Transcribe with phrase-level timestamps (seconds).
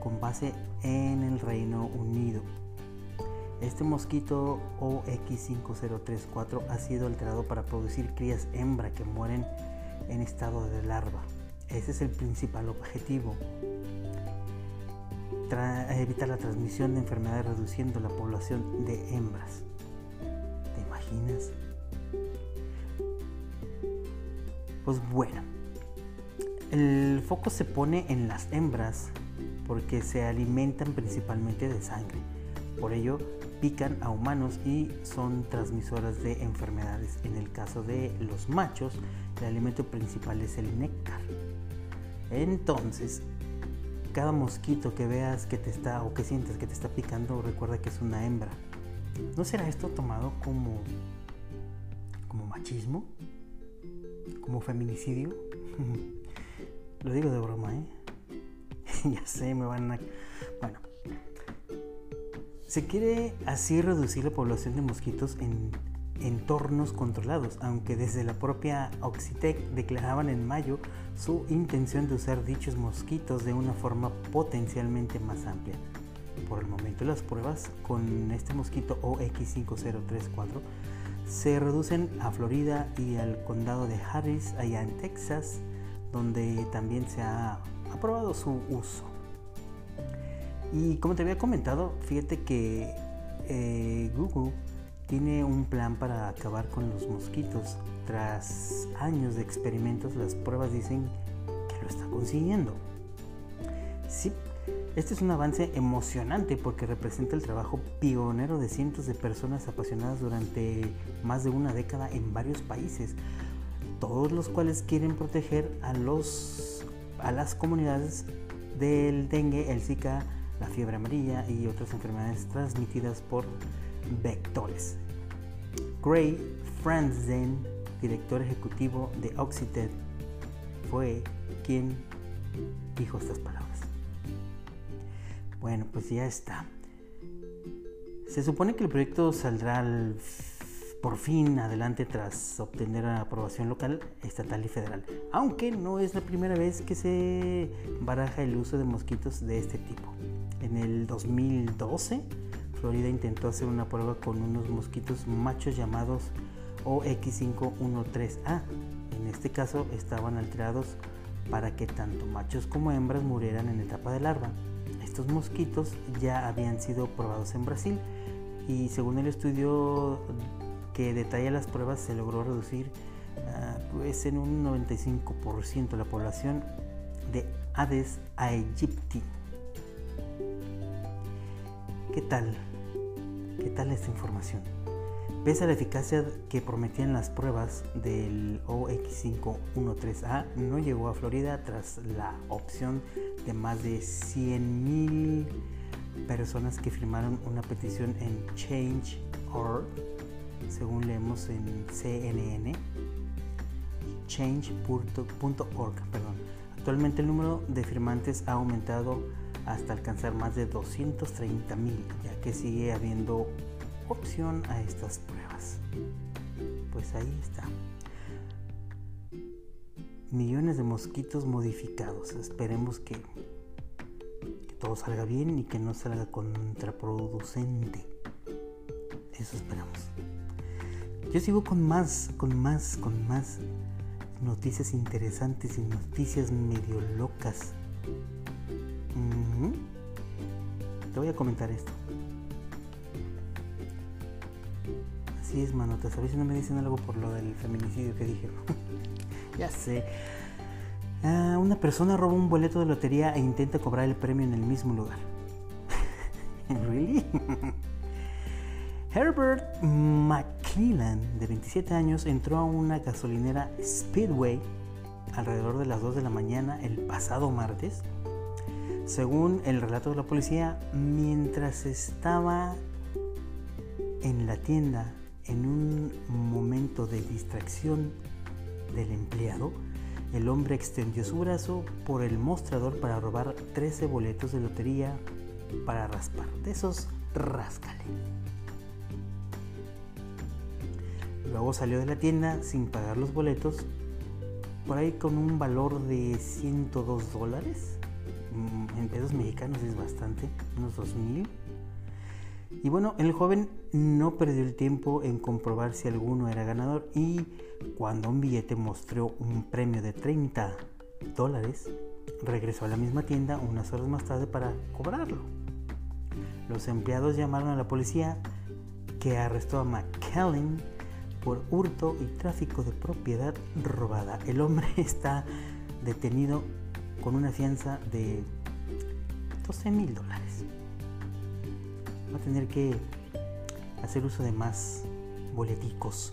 [0.00, 0.52] con base
[0.82, 2.42] en el Reino Unido.
[3.60, 9.46] Este mosquito OX5034 ha sido alterado para producir crías hembra que mueren
[10.08, 11.22] en estado de larva.
[11.68, 13.34] Ese es el principal objetivo.
[15.98, 19.62] evitar la transmisión de enfermedades reduciendo la población de hembras.
[20.74, 21.52] ¿Te imaginas?
[24.84, 25.42] Pues bueno,
[26.70, 29.08] el foco se pone en las hembras
[29.66, 32.18] porque se alimentan principalmente de sangre.
[32.80, 33.18] Por ello,
[33.60, 37.18] pican a humanos y son transmisoras de enfermedades.
[37.24, 38.94] En el caso de los machos,
[39.40, 41.20] el alimento principal es el néctar.
[42.30, 43.22] Entonces,
[44.12, 47.78] cada mosquito que veas que te está o que sientes que te está picando, recuerda
[47.78, 48.50] que es una hembra.
[49.36, 50.82] ¿No será esto tomado como
[52.28, 53.04] como machismo?
[54.40, 55.34] ¿Como feminicidio?
[57.02, 57.84] Lo digo de broma, ¿eh?
[59.04, 60.00] ya sé, me van a...
[60.60, 60.78] Bueno,
[62.66, 65.70] se quiere así reducir la población de mosquitos en
[66.20, 70.78] entornos controlados, aunque desde la propia Oxitec declaraban en mayo
[71.16, 75.76] su intención de usar dichos mosquitos de una forma potencialmente más amplia.
[76.48, 80.60] Por el momento las pruebas con este mosquito OX5034
[81.26, 85.60] se reducen a Florida y al condado de Harris, allá en Texas,
[86.12, 87.58] donde también se ha
[87.92, 89.04] aprobado su uso.
[90.72, 92.94] Y como te había comentado, fíjate que
[93.48, 94.52] eh, Google
[95.06, 97.76] tiene un plan para acabar con los mosquitos.
[98.06, 101.08] Tras años de experimentos, las pruebas dicen
[101.68, 102.74] que lo está consiguiendo.
[104.08, 104.32] Sí,
[104.94, 110.20] este es un avance emocionante porque representa el trabajo pionero de cientos de personas apasionadas
[110.20, 110.90] durante
[111.22, 113.14] más de una década en varios países,
[114.00, 116.84] todos los cuales quieren proteger a, los,
[117.18, 118.24] a las comunidades
[118.78, 120.24] del dengue, el Zika,
[120.60, 123.44] la fiebre amarilla y otras enfermedades transmitidas por
[124.22, 124.96] vectores.
[126.02, 126.38] Gray
[126.82, 127.58] Franzen,
[128.00, 129.90] director ejecutivo de Oxyted,
[130.90, 131.22] fue
[131.64, 131.96] quien
[132.96, 133.80] dijo estas palabras.
[135.60, 136.66] Bueno, pues ya está.
[138.28, 139.84] Se supone que el proyecto saldrá
[141.02, 146.20] por fin adelante tras obtener la aprobación local, estatal y federal, aunque no es la
[146.20, 147.70] primera vez que se
[148.00, 150.12] baraja el uso de mosquitos de este tipo.
[150.62, 152.22] En el 2012,
[152.86, 156.22] Florida intentó hacer una prueba con unos mosquitos machos llamados
[156.84, 158.62] OX513A.
[159.18, 160.94] En este caso estaban alterados
[161.50, 164.52] para que tanto machos como hembras murieran en etapa de larva.
[165.02, 167.98] Estos mosquitos ya habían sido probados en Brasil
[168.68, 170.20] y según el estudio
[170.94, 172.92] que detalla las pruebas se logró reducir
[173.92, 176.62] pues en un 95% la población
[177.32, 179.24] de Aedes aegypti
[182.14, 182.56] ¿Qué tal?
[183.66, 184.62] ¿Qué tal esta información?
[185.44, 191.98] Pese a la eficacia que prometían las pruebas del OX513A, no llegó a Florida tras
[192.16, 193.02] la opción
[193.44, 195.46] de más de 100.000
[196.28, 199.86] personas que firmaron una petición en Change.org,
[200.68, 202.72] según leemos en CNN,
[204.28, 205.94] change.org.
[206.78, 209.24] Actualmente el número de firmantes ha aumentado
[209.66, 213.48] hasta alcanzar más de 230 mil, ya que sigue habiendo
[214.08, 215.78] opción a estas pruebas.
[216.92, 217.64] Pues ahí está.
[220.30, 222.32] Millones de mosquitos modificados.
[222.32, 228.06] Esperemos que, que todo salga bien y que no salga contraproducente.
[229.32, 229.98] Eso esperamos.
[231.32, 233.58] Yo sigo con más, con más, con más
[234.40, 237.72] noticias interesantes y noticias medio locas
[241.16, 241.90] te voy a comentar esto.
[245.40, 246.18] Así es, manotas.
[246.18, 248.50] A si no me dicen algo por lo del feminicidio que dije.
[249.58, 250.04] ya sé.
[251.24, 254.60] Ah, una persona roba un boleto de lotería e intenta cobrar el premio en el
[254.60, 255.16] mismo lugar.
[256.68, 257.24] ¿Really?
[259.14, 264.60] Herbert McClellan, de 27 años, entró a una gasolinera Speedway
[265.34, 268.02] alrededor de las 2 de la mañana el pasado martes
[269.06, 272.74] según el relato de la policía, mientras estaba
[274.20, 275.14] en la tienda
[275.46, 278.10] en un momento de distracción
[278.96, 279.70] del empleado,
[280.32, 285.16] el hombre extendió su brazo por el mostrador para robar 13 boletos de lotería
[285.86, 286.48] para raspar.
[286.64, 288.02] De esos, ráscale.
[291.48, 293.86] Luego salió de la tienda sin pagar los boletos,
[294.84, 297.95] por ahí con un valor de 102 dólares
[298.96, 301.48] en pesos mexicanos es bastante, unos 2000.
[302.82, 307.46] Y bueno, el joven no perdió el tiempo en comprobar si alguno era ganador y
[307.96, 310.76] cuando un billete mostró un premio de 30
[311.36, 311.90] dólares,
[312.42, 315.38] regresó a la misma tienda unas horas más tarde para cobrarlo.
[316.68, 318.38] Los empleados llamaron a la policía
[319.20, 320.82] que arrestó a McKellen
[321.42, 324.38] por hurto y tráfico de propiedad robada.
[324.46, 325.44] El hombre está
[326.04, 326.62] detenido
[327.26, 328.40] con una fianza de
[329.66, 330.62] 12 mil dólares.
[332.32, 332.96] Va a tener que
[334.00, 335.02] hacer uso de más
[335.52, 336.32] boleticos.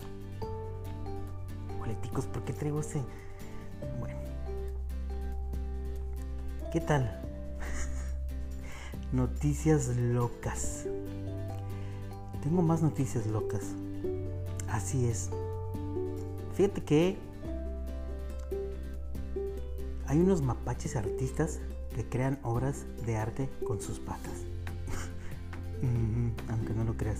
[1.80, 3.02] Boleticos, porque traigo ese...
[3.98, 4.20] Bueno.
[6.72, 7.20] ¿Qué tal?
[9.12, 10.86] noticias locas.
[12.44, 13.64] Tengo más noticias locas.
[14.68, 15.28] Así es.
[16.54, 17.18] Fíjate que
[20.14, 21.58] hay unos mapaches artistas
[21.92, 24.44] que crean obras de arte con sus patas.
[26.48, 27.18] Aunque no lo creas.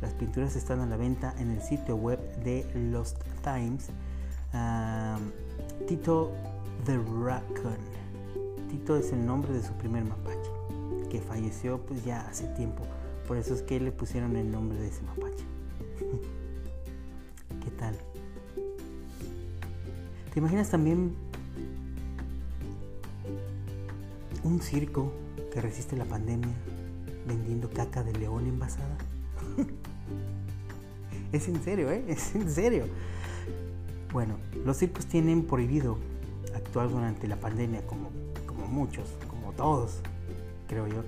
[0.00, 3.90] Las pinturas están a la venta en el sitio web de Lost Times.
[5.86, 6.32] Tito
[6.84, 7.76] the Raccoon.
[8.68, 10.50] Tito es el nombre de su primer mapache,
[11.10, 12.82] que falleció pues ya hace tiempo.
[13.28, 15.44] Por eso es que le pusieron el nombre de ese mapache.
[17.64, 17.96] ¿Qué tal?
[20.32, 21.14] ¿Te imaginas también
[24.44, 25.12] un circo
[25.52, 26.54] que resiste la pandemia
[27.26, 28.96] vendiendo caca de león envasada?
[31.32, 32.04] es en serio, ¿eh?
[32.08, 32.84] Es en serio.
[34.12, 35.96] Bueno, los circos tienen prohibido
[36.54, 38.10] actuar durante la pandemia como
[38.72, 40.00] muchos, como todos,
[40.66, 41.04] creo yo,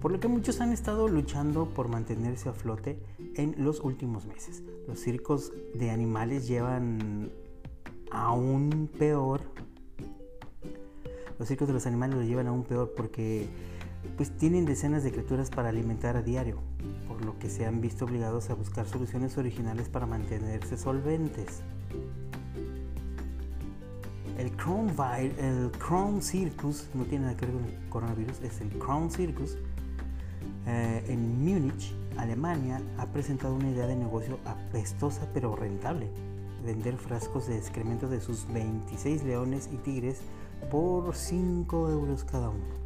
[0.00, 3.02] por lo que muchos han estado luchando por mantenerse a flote
[3.34, 4.62] en los últimos meses.
[4.86, 7.30] Los circos de animales llevan
[8.10, 9.42] aún peor.
[11.38, 13.48] Los circos de los animales lo llevan aún peor porque
[14.16, 16.58] pues tienen decenas de criaturas para alimentar a diario,
[17.06, 21.62] por lo que se han visto obligados a buscar soluciones originales para mantenerse solventes.
[24.36, 24.92] El Crown,
[25.38, 29.56] el Crown Circus, no tiene nada que ver con el coronavirus, es el Crown Circus,
[30.66, 36.08] eh, en Múnich, Alemania, ha presentado una idea de negocio apestosa pero rentable.
[36.64, 40.20] Vender frascos de excremento de sus 26 leones y tigres
[40.70, 42.78] por 5 euros cada uno.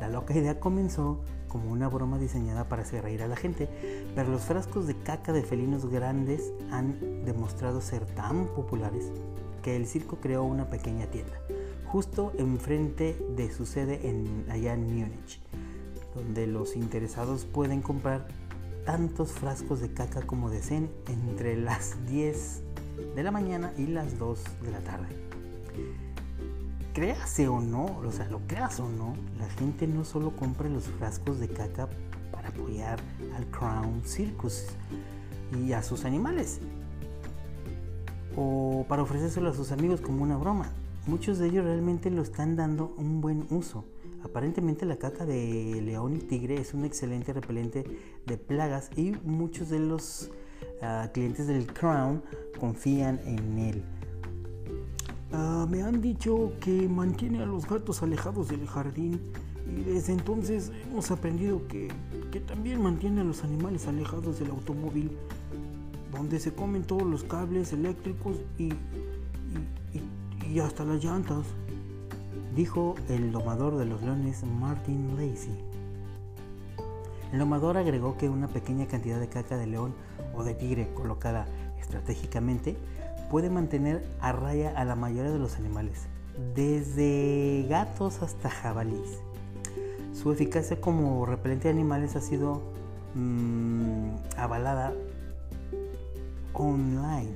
[0.00, 3.68] La loca idea comenzó como una broma diseñada para hacer reír a la gente,
[4.14, 9.10] pero los frascos de caca de felinos grandes han demostrado ser tan populares
[9.74, 11.40] el circo creó una pequeña tienda,
[11.86, 15.40] justo enfrente de su sede en, allá en Múnich,
[16.14, 18.28] donde los interesados pueden comprar
[18.84, 22.62] tantos frascos de caca como deseen entre las 10
[23.16, 25.08] de la mañana y las 2 de la tarde.
[26.96, 30.84] Créase o no, o sea, lo creas o no, la gente no solo compra los
[30.84, 31.90] frascos de caca
[32.32, 32.98] para apoyar
[33.36, 34.64] al Crown Circus
[35.62, 36.58] y a sus animales,
[38.34, 40.72] o para ofrecérselo a sus amigos como una broma.
[41.06, 43.84] Muchos de ellos realmente lo están dando un buen uso.
[44.24, 47.84] Aparentemente la caca de león y tigre es un excelente repelente
[48.24, 50.30] de plagas y muchos de los
[50.80, 52.22] ah, clientes del Crown
[52.58, 53.84] confían en él.
[55.38, 59.20] Ah, me han dicho que mantiene a los gatos alejados del jardín
[59.68, 61.88] y desde entonces hemos aprendido que,
[62.32, 65.10] que también mantiene a los animales alejados del automóvil,
[66.10, 68.70] donde se comen todos los cables eléctricos y,
[70.50, 71.44] y, hasta las llantas,
[72.54, 75.54] dijo el domador de los leones Martin Lacey.
[77.34, 79.92] El domador agregó que una pequeña cantidad de caca de león
[80.34, 81.46] o de tigre colocada
[81.78, 82.78] estratégicamente
[83.30, 86.06] puede mantener a raya a la mayoría de los animales,
[86.54, 89.20] desde gatos hasta jabalíes.
[90.12, 92.62] Su eficacia como repelente de animales ha sido
[93.14, 94.94] mm, avalada
[96.54, 97.34] online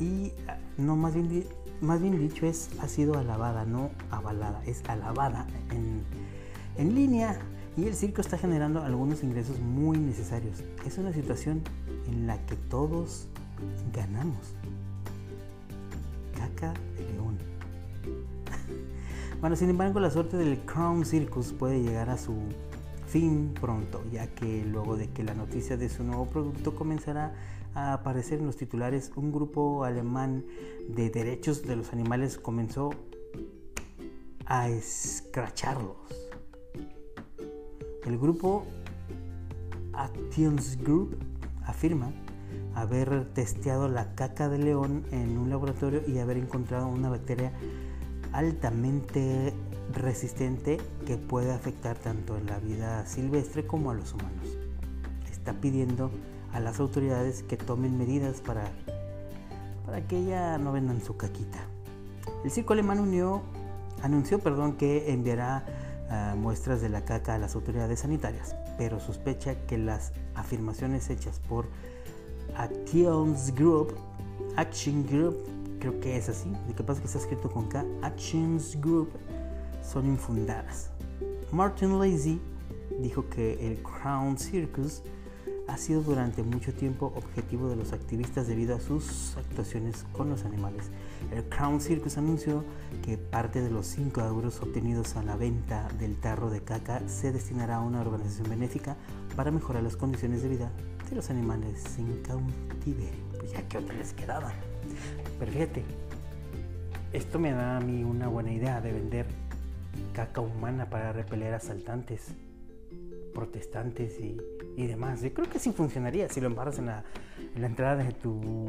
[0.00, 0.32] y
[0.76, 1.44] no más bien,
[1.80, 6.02] más bien dicho es ha sido alabada, no avalada, es alabada en,
[6.76, 7.38] en línea
[7.76, 10.64] y el circo está generando algunos ingresos muy necesarios.
[10.86, 11.62] Es una situación
[12.08, 13.28] en la que todos
[13.92, 14.54] ganamos
[16.36, 17.38] de león.
[19.40, 22.34] bueno, sin embargo, la suerte del Crown Circus puede llegar a su
[23.06, 27.34] fin pronto, ya que luego de que la noticia de su nuevo producto comenzará
[27.74, 30.44] a aparecer en los titulares, un grupo alemán
[30.88, 32.90] de derechos de los animales comenzó
[34.44, 35.96] a escracharlos.
[38.04, 38.66] El grupo
[39.92, 41.16] Actions Group
[41.64, 42.12] afirma
[42.76, 47.50] haber testeado la caca de león en un laboratorio y haber encontrado una bacteria
[48.32, 49.54] altamente
[49.94, 54.58] resistente que puede afectar tanto en la vida silvestre como a los humanos.
[55.30, 56.10] Está pidiendo
[56.52, 58.64] a las autoridades que tomen medidas para,
[59.86, 61.60] para que ya no vendan su caquita.
[62.44, 63.40] El circo alemán unió,
[64.02, 65.64] anunció perdón, que enviará
[66.10, 71.40] ah, muestras de la caca a las autoridades sanitarias, pero sospecha que las afirmaciones hechas
[71.48, 71.68] por
[72.54, 73.94] Actions Group,
[74.56, 75.36] Action Group,
[75.80, 79.10] creo que es así, lo que que está escrito con K, Actions Group,
[79.82, 80.90] son infundadas.
[81.52, 82.40] Martin Lazy
[83.00, 85.02] dijo que el Crown Circus
[85.68, 90.44] ha sido durante mucho tiempo objetivo de los activistas debido a sus actuaciones con los
[90.44, 90.90] animales.
[91.32, 92.64] El Crown Circus anunció
[93.02, 97.32] que parte de los 5 euros obtenidos a la venta del tarro de caca se
[97.32, 98.96] destinará a una organización benéfica
[99.34, 100.70] para mejorar las condiciones de vida
[101.10, 103.24] de los animales en cautiverio.
[103.38, 104.52] Pues ya que otra les quedaba.
[105.38, 105.84] Pero fíjate,
[107.12, 109.26] esto me da a mí una buena idea de vender
[110.12, 112.28] caca humana para repeler asaltantes,
[113.34, 114.36] protestantes y,
[114.76, 115.22] y demás.
[115.22, 117.04] Yo creo que sí funcionaría si lo embarras en la,
[117.56, 118.68] la entrada de tu,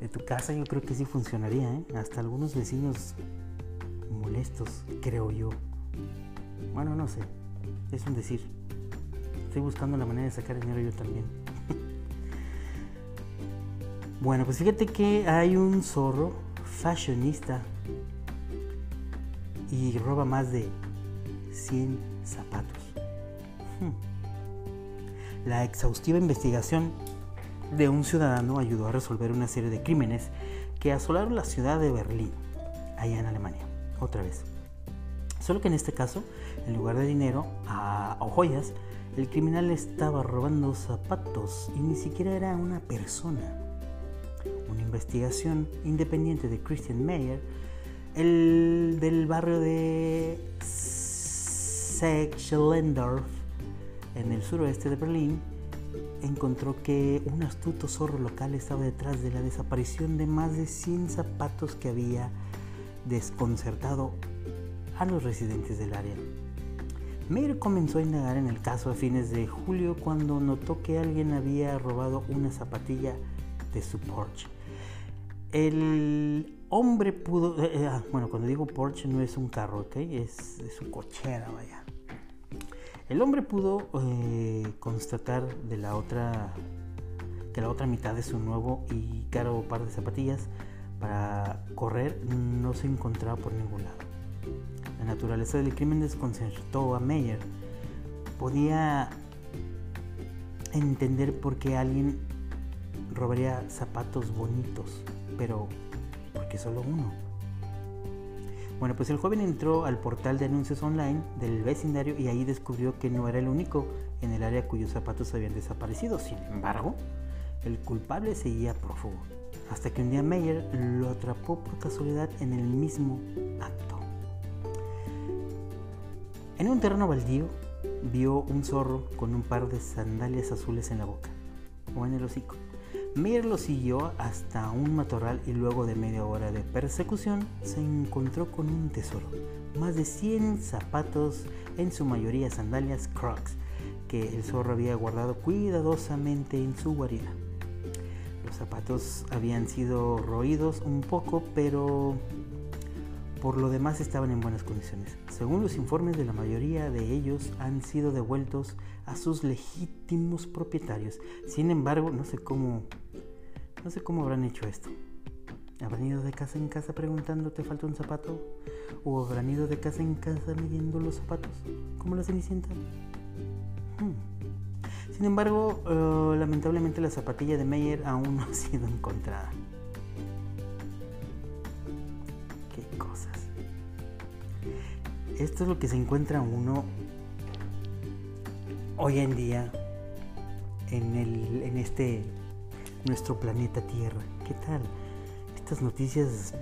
[0.00, 0.52] de tu casa.
[0.52, 1.72] Yo creo que sí funcionaría.
[1.72, 1.84] ¿eh?
[1.96, 3.14] Hasta algunos vecinos
[4.10, 5.50] molestos, creo yo.
[6.74, 7.20] Bueno, no sé.
[7.92, 8.40] Es un decir.
[9.48, 11.45] Estoy buscando la manera de sacar dinero yo también.
[14.26, 16.32] Bueno, pues fíjate que hay un zorro
[16.64, 17.62] fashionista
[19.70, 20.68] y roba más de
[21.52, 22.82] 100 zapatos.
[23.78, 23.92] Hmm.
[25.48, 26.90] La exhaustiva investigación
[27.76, 30.30] de un ciudadano ayudó a resolver una serie de crímenes
[30.80, 32.32] que asolaron la ciudad de Berlín,
[32.98, 33.62] allá en Alemania,
[34.00, 34.42] otra vez.
[35.38, 36.24] Solo que en este caso,
[36.66, 37.46] en lugar de dinero
[38.18, 38.72] o joyas,
[39.16, 43.65] el criminal estaba robando zapatos y ni siquiera era una persona
[44.68, 47.40] una investigación independiente de Christian Meyer,
[48.14, 50.38] el del barrio de
[51.98, 53.24] Sechselendorf,
[54.14, 55.40] en el suroeste de Berlín,
[56.22, 61.10] encontró que un astuto zorro local estaba detrás de la desaparición de más de 100
[61.10, 62.30] zapatos que había
[63.04, 64.12] desconcertado
[64.98, 66.14] a los residentes del área.
[67.28, 71.32] Meyer comenzó a indagar en el caso a fines de julio cuando notó que alguien
[71.32, 73.16] había robado una zapatilla
[73.72, 74.46] de su Porsche.
[75.56, 79.86] El hombre pudo, eh, eh, ah, bueno, cuando digo Porsche no es un carro.
[79.94, 81.82] Es, su cochera, vaya.
[83.08, 86.52] El hombre pudo eh, constatar de la otra,
[87.54, 90.46] que la otra mitad de su nuevo y caro par de zapatillas
[91.00, 93.96] para correr no se encontraba por ningún lado.
[94.98, 97.38] La naturaleza del crimen desconcertó a Meyer.
[98.38, 99.08] Podía
[100.74, 102.18] entender por qué alguien
[103.14, 105.02] robaría zapatos bonitos,
[105.36, 105.68] pero
[106.32, 107.12] porque solo uno.
[108.78, 112.98] Bueno, pues el joven entró al portal de anuncios online del vecindario y ahí descubrió
[112.98, 113.86] que no era el único
[114.20, 116.18] en el área cuyos zapatos habían desaparecido.
[116.18, 116.94] Sin embargo,
[117.64, 119.16] el culpable seguía prófugo,
[119.70, 123.18] hasta que un día Meyer lo atrapó por casualidad en el mismo
[123.60, 123.98] acto.
[126.58, 127.48] En un terreno baldío
[128.12, 131.30] vio un zorro con un par de sandalias azules en la boca
[131.94, 132.56] o en el hocico.
[133.16, 138.52] Meyer lo siguió hasta un matorral y luego de media hora de persecución se encontró
[138.52, 139.26] con un tesoro.
[139.80, 141.46] Más de 100 zapatos,
[141.78, 143.54] en su mayoría sandalias Crocs,
[144.06, 147.32] que el zorro había guardado cuidadosamente en su guarida.
[148.44, 152.16] Los zapatos habían sido roídos un poco, pero
[153.46, 155.16] por lo demás estaban en buenas condiciones.
[155.30, 161.20] Según los informes de la mayoría de ellos han sido devueltos a sus legítimos propietarios.
[161.46, 162.82] Sin embargo, no sé cómo
[163.84, 164.88] no sé cómo habrán hecho esto.
[165.80, 168.36] ¿Habrán ido de casa en casa preguntando ¿te falta un zapato?
[169.04, 171.52] ¿O habrán ido de casa en casa midiendo los zapatos?
[171.98, 172.70] Como la Cenicienta.
[174.00, 175.14] Hmm.
[175.14, 179.52] Sin embargo, eh, lamentablemente la zapatilla de Meyer aún no ha sido encontrada.
[185.38, 186.84] Esto es lo que se encuentra uno
[188.96, 189.70] hoy en día
[190.90, 192.22] en, el, en este
[193.04, 194.22] nuestro planeta Tierra.
[194.46, 194.80] ¿Qué tal?
[195.56, 196.54] Estas noticias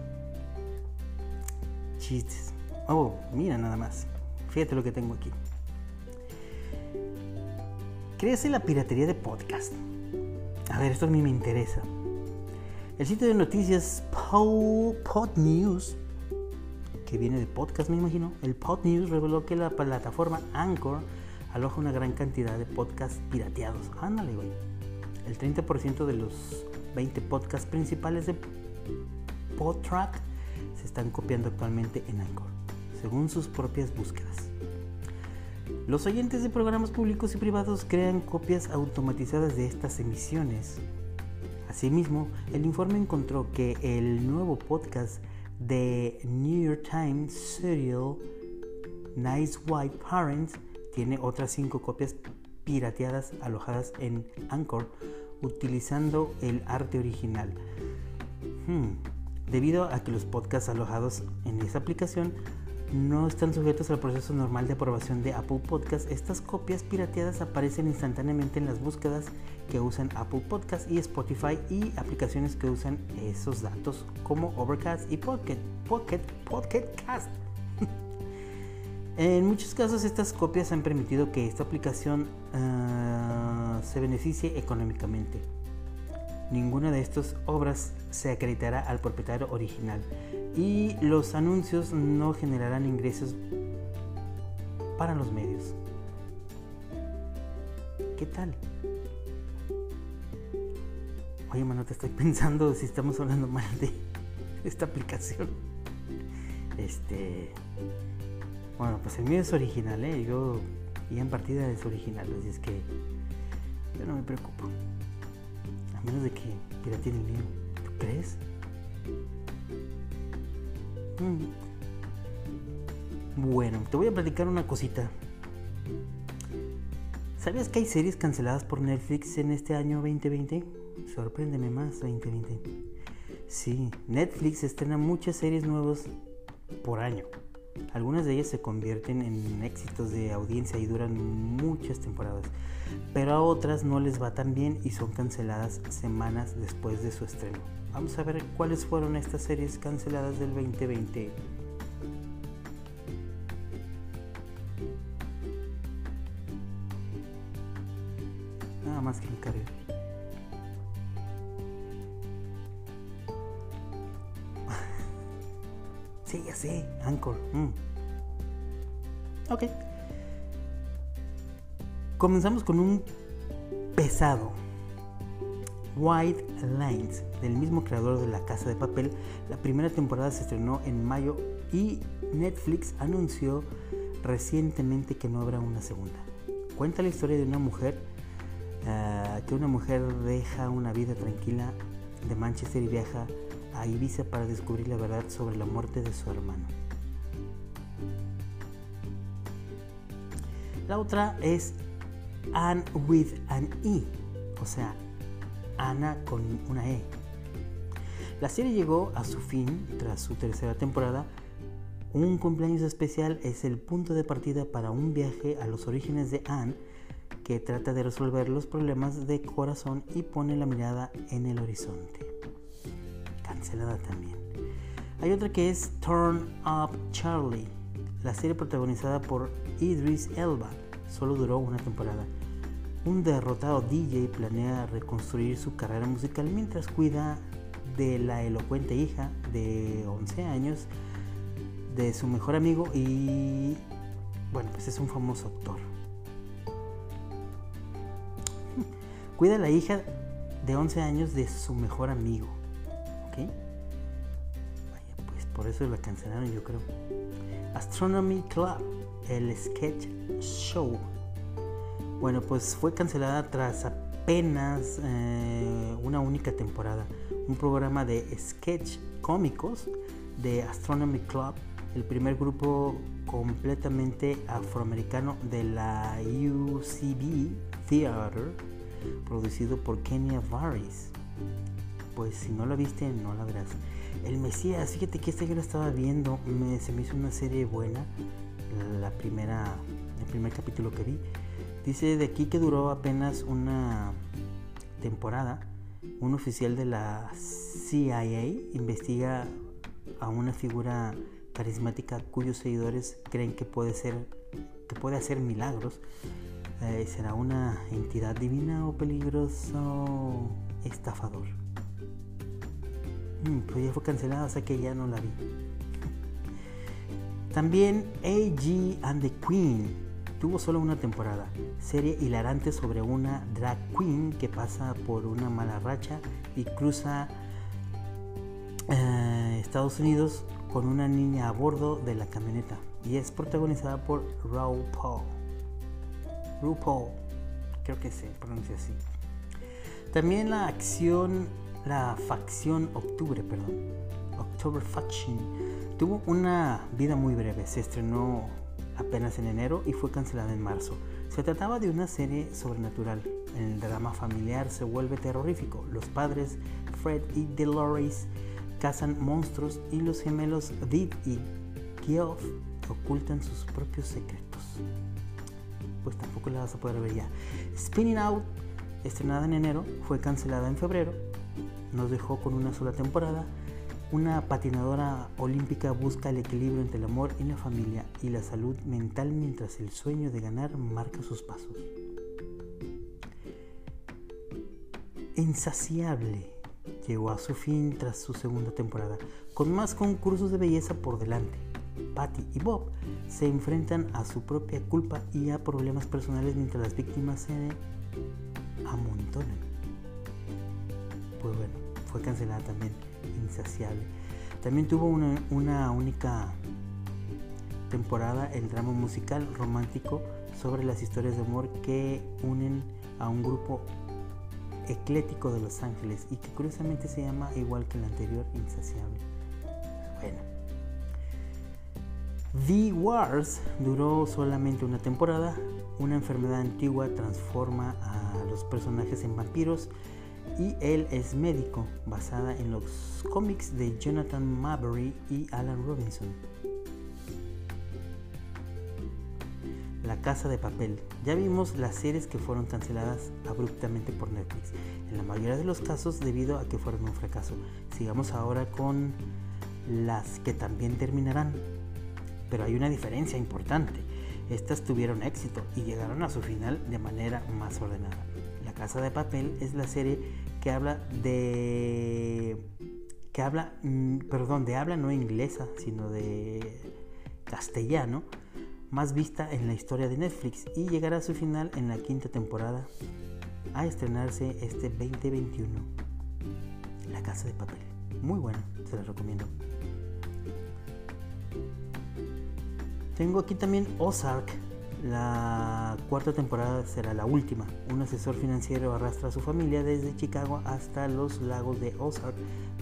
[1.99, 2.53] chistes.
[2.89, 4.07] Oh, mira nada más.
[4.51, 5.31] Fíjate lo que tengo aquí.
[8.19, 9.73] Crece la piratería de podcast.
[10.71, 11.83] A ver, esto a mí me interesa.
[12.99, 15.97] El sitio de noticias Pod News
[17.05, 21.01] que viene de podcast, me imagino, el Pod News reveló que la plataforma Anchor
[21.53, 23.91] aloja una gran cantidad de podcasts pirateados.
[24.01, 24.49] Ándale, güey.
[25.27, 28.37] El 30% de los 20 podcasts principales de
[29.57, 30.21] PodTrack
[30.77, 32.49] se están copiando actualmente en Anchor,
[33.01, 34.51] según sus propias búsquedas.
[35.87, 40.79] Los oyentes de programas públicos y privados crean copias automatizadas de estas emisiones.
[41.69, 45.23] Asimismo, el informe encontró que el nuevo podcast
[45.67, 48.19] The New York Times serial
[49.17, 50.55] Nice White Parents
[50.95, 52.15] tiene otras cinco copias
[52.65, 54.91] pirateadas alojadas en Anchor
[55.41, 57.55] utilizando el arte original.
[58.67, 58.97] Hmm.
[59.51, 62.35] Debido a que los podcasts alojados en esa aplicación
[62.95, 67.89] no están sujetos al proceso normal de aprobación de Apple Podcasts, estas copias pirateadas aparecen
[67.89, 69.27] instantáneamente en las búsquedas
[69.69, 75.17] que usan Apple Podcasts y Spotify y aplicaciones que usan esos datos como Overcast y
[75.17, 77.29] Pocket, Pocket, Pocket Cast.
[79.17, 85.41] en muchos casos estas copias han permitido que esta aplicación ah, se beneficie económicamente.
[86.53, 90.01] Ninguna de estas obras se acreditará al propietario original
[90.57, 93.35] y los anuncios no generarán ingresos
[94.99, 95.75] para los medios.
[98.17, 98.55] ¿Qué tal?
[101.53, 103.91] Oye, mano, te estoy pensando si estamos hablando mal de
[104.65, 105.49] esta aplicación.
[106.79, 107.51] Este.
[108.79, 110.25] Bueno, pues el mío es original, ¿eh?
[110.25, 110.61] Yo
[111.11, 112.81] y en partida es original, así es que
[113.99, 114.69] yo no me preocupo.
[115.97, 116.43] A menos de que
[117.03, 117.41] tiene el mío.
[117.85, 118.37] ¿Tú crees?
[123.37, 125.11] Bueno, te voy a platicar una cosita.
[127.39, 130.65] ¿Sabías que hay series canceladas por Netflix en este año 2020?
[131.15, 132.59] Sorpréndeme más 2020.
[133.49, 136.07] Sí, Netflix estrena muchas series nuevas
[136.83, 137.27] por año.
[137.93, 141.17] Algunas de ellas se convierten en éxitos de audiencia y duran
[141.57, 142.45] muchas temporadas,
[143.13, 147.25] pero a otras no les va tan bien y son canceladas semanas después de su
[147.25, 147.59] estreno.
[147.93, 151.31] Vamos a ver cuáles fueron estas series canceladas del 2020.
[167.55, 167.69] Mm.
[169.51, 169.65] Ok.
[172.19, 173.03] Comenzamos con un
[173.95, 174.53] pesado
[175.97, 176.45] White
[176.79, 179.13] Lines, del mismo creador de La Casa de Papel.
[179.49, 181.37] La primera temporada se estrenó en mayo
[181.73, 182.01] y
[182.33, 183.63] Netflix anunció
[184.25, 186.19] recientemente que no habrá una segunda.
[186.77, 188.01] Cuenta la historia de una mujer,
[188.83, 191.73] uh, que una mujer deja una vida tranquila
[192.29, 193.27] de Manchester y viaja
[193.75, 196.84] a Ibiza para descubrir la verdad sobre la muerte de su hermano.
[200.89, 201.73] La otra es
[202.53, 204.03] Anne with an E,
[204.61, 204.95] o sea,
[205.79, 207.03] Ana con una E.
[208.41, 211.25] La serie llegó a su fin tras su tercera temporada
[212.13, 216.43] Un cumpleaños especial es el punto de partida para un viaje a los orígenes de
[216.47, 216.75] Anne
[217.45, 222.21] que trata de resolver los problemas de corazón y pone la mirada en el horizonte.
[223.43, 224.37] Cancelada también.
[225.21, 227.67] Hay otra que es Turn Up Charlie,
[228.23, 230.71] la serie protagonizada por Idris Elba.
[231.09, 232.25] Solo duró una temporada.
[233.05, 237.39] Un derrotado DJ planea reconstruir su carrera musical mientras cuida
[237.97, 240.87] de la elocuente hija de 11 años
[241.95, 243.77] de su mejor amigo y
[244.53, 245.77] bueno, pues es un famoso actor.
[249.37, 250.03] Cuida a la hija
[250.67, 252.47] de 11 años de su mejor amigo.
[253.29, 253.49] ¿Ok?
[255.33, 256.81] Pues por eso la cancelaron yo creo.
[257.75, 258.79] Astronomy Club,
[259.29, 260.07] el sketch
[260.41, 260.99] show.
[262.21, 267.07] Bueno, pues fue cancelada tras apenas eh, una única temporada.
[267.49, 269.89] Un programa de sketch cómicos
[270.43, 271.55] de Astronomy Club
[271.95, 277.51] el primer grupo completamente afroamericano de la UCB
[277.89, 278.53] Theater,
[279.25, 281.11] producido por Kenya Varys.
[282.17, 283.69] Pues si no la viste, no la verás.
[284.25, 286.39] El Mesías, fíjate que esta yo la estaba viendo,
[286.81, 288.05] se me hizo una serie buena,
[289.01, 289.77] la primera,
[290.21, 291.19] el primer capítulo que vi.
[291.85, 294.13] Dice de aquí que duró apenas una
[295.01, 295.61] temporada.
[296.21, 298.25] Un oficial de la CIA
[298.73, 299.47] investiga
[300.21, 301.15] a una figura
[301.53, 304.27] carismática cuyos seguidores creen que puede ser
[304.89, 306.01] que puede hacer milagros
[306.83, 310.51] eh, será una entidad divina o peligroso
[310.85, 311.47] estafador
[313.49, 315.31] mm, pues ya fue cancelada o sea que ya no la vi
[317.55, 318.99] también A.G.
[319.03, 319.95] and the Queen
[320.41, 325.79] tuvo solo una temporada serie hilarante sobre una drag queen que pasa por una mala
[325.79, 326.19] racha
[326.57, 327.29] y cruza
[328.89, 334.25] eh, Estados Unidos con una niña a bordo de la camioneta y es protagonizada por
[334.43, 335.23] RuPaul.
[336.61, 337.09] RuPaul,
[337.85, 338.93] creo que se pronuncia así.
[340.13, 341.47] También la acción,
[341.87, 343.93] la facción Octubre, perdón,
[344.39, 345.39] October Faction,
[345.99, 347.67] tuvo una vida muy breve.
[347.67, 348.49] Se estrenó
[348.97, 350.97] apenas en enero y fue cancelada en marzo.
[351.29, 353.23] Se trataba de una serie sobrenatural.
[353.57, 355.85] El drama familiar se vuelve terrorífico.
[355.91, 356.59] Los padres,
[357.03, 358.27] Fred y Dolores,
[358.81, 361.39] cazan monstruos y los gemelos Viv y
[362.05, 362.43] Geoff
[362.89, 364.63] ocultan sus propios secretos.
[366.03, 367.29] Pues tampoco la vas a poder ver ya.
[367.77, 368.43] Spinning Out,
[369.05, 371.13] estrenada en enero, fue cancelada en febrero.
[371.93, 373.47] Nos dejó con una sola temporada.
[374.15, 378.77] Una patinadora olímpica busca el equilibrio entre el amor y la familia y la salud
[378.85, 381.77] mental mientras el sueño de ganar marca sus pasos.
[385.35, 386.49] Insaciable
[387.09, 389.19] llegó a su fin tras su segunda temporada,
[389.53, 391.59] con más concursos de belleza por delante.
[392.15, 392.93] Patty y Bob
[393.27, 397.53] se enfrentan a su propia culpa y a problemas personales mientras las víctimas se
[398.87, 399.59] amontonan.
[401.43, 401.75] Pues bueno,
[402.07, 402.93] fue cancelada también,
[403.45, 404.03] insaciable.
[404.63, 406.53] También tuvo una, única
[407.91, 410.23] temporada el drama musical romántico
[410.61, 412.83] sobre las historias de amor que unen
[413.19, 413.83] a un grupo
[414.89, 419.19] eclético de Los Ángeles y que curiosamente se llama igual que el anterior, Insaciable.
[420.21, 420.39] Bueno.
[422.67, 425.55] The Wars duró solamente una temporada.
[425.99, 429.91] Una enfermedad antigua transforma a los personajes en vampiros
[430.59, 436.29] y él es médico, basada en los cómics de Jonathan Maberry y Alan Robinson.
[440.05, 441.01] La Casa de Papel.
[441.25, 444.73] Ya vimos las series que fueron canceladas abruptamente por Netflix,
[445.11, 447.55] en la mayoría de los casos debido a que fueron un fracaso.
[447.97, 449.15] Sigamos ahora con
[449.89, 451.55] las que también terminarán.
[452.51, 454.01] Pero hay una diferencia importante.
[454.51, 458.27] Estas tuvieron éxito y llegaron a su final de manera más ordenada.
[458.65, 460.19] La Casa de Papel es la serie
[460.65, 462.57] que habla de
[463.33, 466.81] que habla, mm, perdón, de habla no inglesa, sino de
[467.45, 468.23] castellano
[468.91, 472.31] más vista en la historia de Netflix y llegará a su final en la quinta
[472.31, 472.87] temporada
[473.75, 475.69] a estrenarse este 2021.
[477.13, 477.81] La Casa de Papel.
[478.23, 479.45] Muy buena, se la recomiendo.
[483.19, 484.64] Tengo aquí también Ozark.
[485.05, 487.67] La cuarta temporada será la última.
[487.93, 492.35] Un asesor financiero arrastra a su familia desde Chicago hasta los lagos de Ozark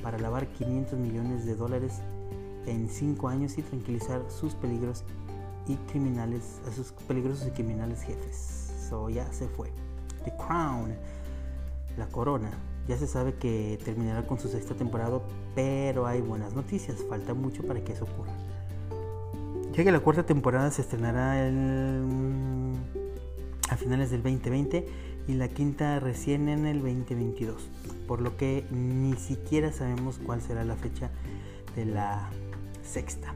[0.05, 2.01] para lavar 500 millones de dólares
[2.67, 5.03] en 5 años y tranquilizar sus peligros
[5.67, 8.73] y criminales, a sus peligrosos y criminales jefes.
[8.89, 9.73] So ya se fue.
[10.25, 10.95] The Crown,
[11.99, 12.53] la corona.
[12.87, 15.21] Ya se sabe que terminará con su sexta temporada,
[15.57, 16.99] pero hay buenas noticias.
[17.09, 18.33] Falta mucho para que eso ocurra.
[19.73, 21.33] Ya que la cuarta temporada se estrenará
[23.69, 24.87] a finales del 2020
[25.29, 27.71] y la quinta recién en el 2022,
[28.07, 31.11] por lo que ni siquiera sabemos cuál será la fecha
[31.75, 32.29] de la
[32.83, 33.35] sexta.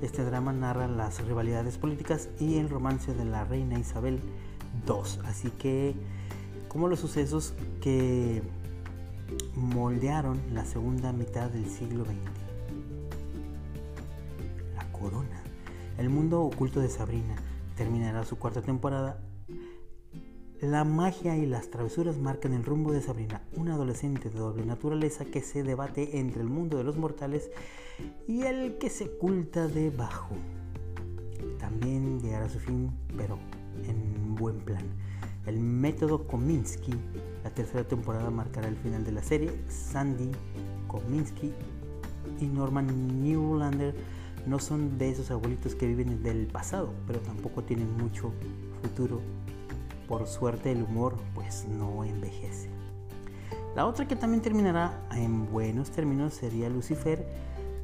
[0.00, 4.20] Este drama narra las rivalidades políticas y el romance de la reina Isabel
[4.86, 5.94] II, así que
[6.68, 8.42] como los sucesos que
[9.54, 12.16] moldearon la segunda mitad del siglo XX.
[14.76, 15.43] La corona.
[15.96, 17.36] El mundo oculto de Sabrina
[17.76, 19.20] terminará su cuarta temporada.
[20.60, 25.24] La magia y las travesuras marcan el rumbo de Sabrina, una adolescente de doble naturaleza
[25.24, 27.50] que se debate entre el mundo de los mortales
[28.26, 30.34] y el que se oculta debajo.
[31.60, 33.38] También llegará a su fin, pero
[33.86, 34.84] en buen plan.
[35.46, 36.94] El método Kominsky,
[37.44, 39.52] la tercera temporada marcará el final de la serie.
[39.68, 40.30] Sandy
[40.88, 41.52] Kominsky
[42.40, 43.94] y Norman Newlander
[44.46, 48.32] no son de esos abuelitos que viven del pasado, pero tampoco tienen mucho
[48.82, 49.20] futuro.
[50.08, 52.68] Por suerte el humor pues no envejece.
[53.74, 57.26] La otra que también terminará en buenos términos sería Lucifer,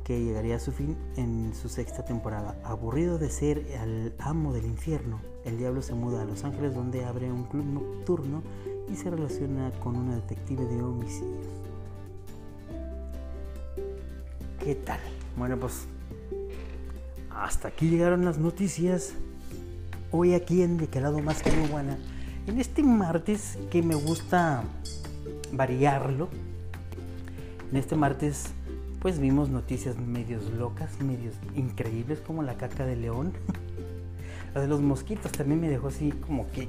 [0.04, 2.60] que llegaría a su fin en su sexta temporada.
[2.64, 7.04] Aburrido de ser el amo del infierno, el diablo se muda a Los Ángeles donde
[7.04, 8.42] abre un club nocturno
[8.88, 11.46] y se relaciona con una detective de homicidios.
[14.58, 15.00] ¿Qué tal?
[15.36, 15.86] Bueno, pues
[17.40, 19.14] hasta aquí llegaron las noticias.
[20.10, 21.96] Hoy aquí en De Calado Más que.
[22.46, 24.62] En este martes que me gusta
[25.52, 26.28] variarlo.
[27.70, 28.50] En este martes
[29.00, 33.32] pues vimos noticias medios locas, medios increíbles como la caca de león.
[34.54, 36.68] la de los mosquitos también me dejó así como que...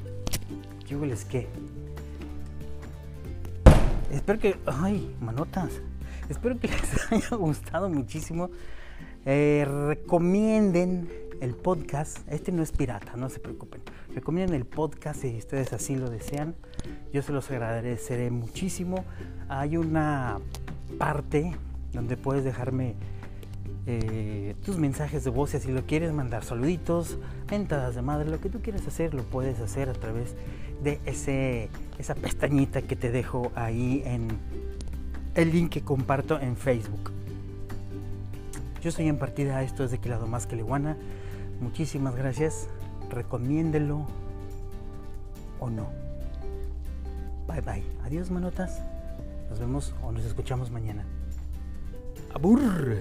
[0.87, 1.49] ¿Qué les qué?
[4.11, 4.57] Espero que...
[4.65, 5.71] ¡Ay, manotas!
[6.29, 8.49] Espero que les haya gustado muchísimo.
[9.25, 11.09] Eh, recomienden
[11.41, 12.19] el podcast.
[12.27, 13.81] Este no es pirata, no se preocupen.
[14.13, 16.55] Recomienden el podcast si ustedes así lo desean.
[17.13, 19.05] Yo se los agradeceré muchísimo.
[19.47, 20.39] Hay una
[20.97, 21.55] parte
[21.93, 22.95] donde puedes dejarme
[23.87, 27.17] eh, tus mensajes de voz si lo quieres mandar saluditos,
[27.49, 30.35] mentadas de madre, lo que tú quieres hacer lo puedes hacer a través
[30.83, 34.27] de ese, esa pestañita que te dejo ahí en
[35.35, 37.11] el link que comparto en Facebook.
[38.81, 40.97] Yo soy en partida, esto es de Quilado Más que Leguana.
[41.59, 42.67] Muchísimas gracias.
[43.11, 44.07] Recomiéndelo
[45.59, 45.87] o no.
[47.47, 47.83] Bye bye.
[48.03, 48.81] Adiós, manotas.
[49.51, 51.05] Nos vemos o nos escuchamos mañana.
[52.33, 52.97] ¡Abur!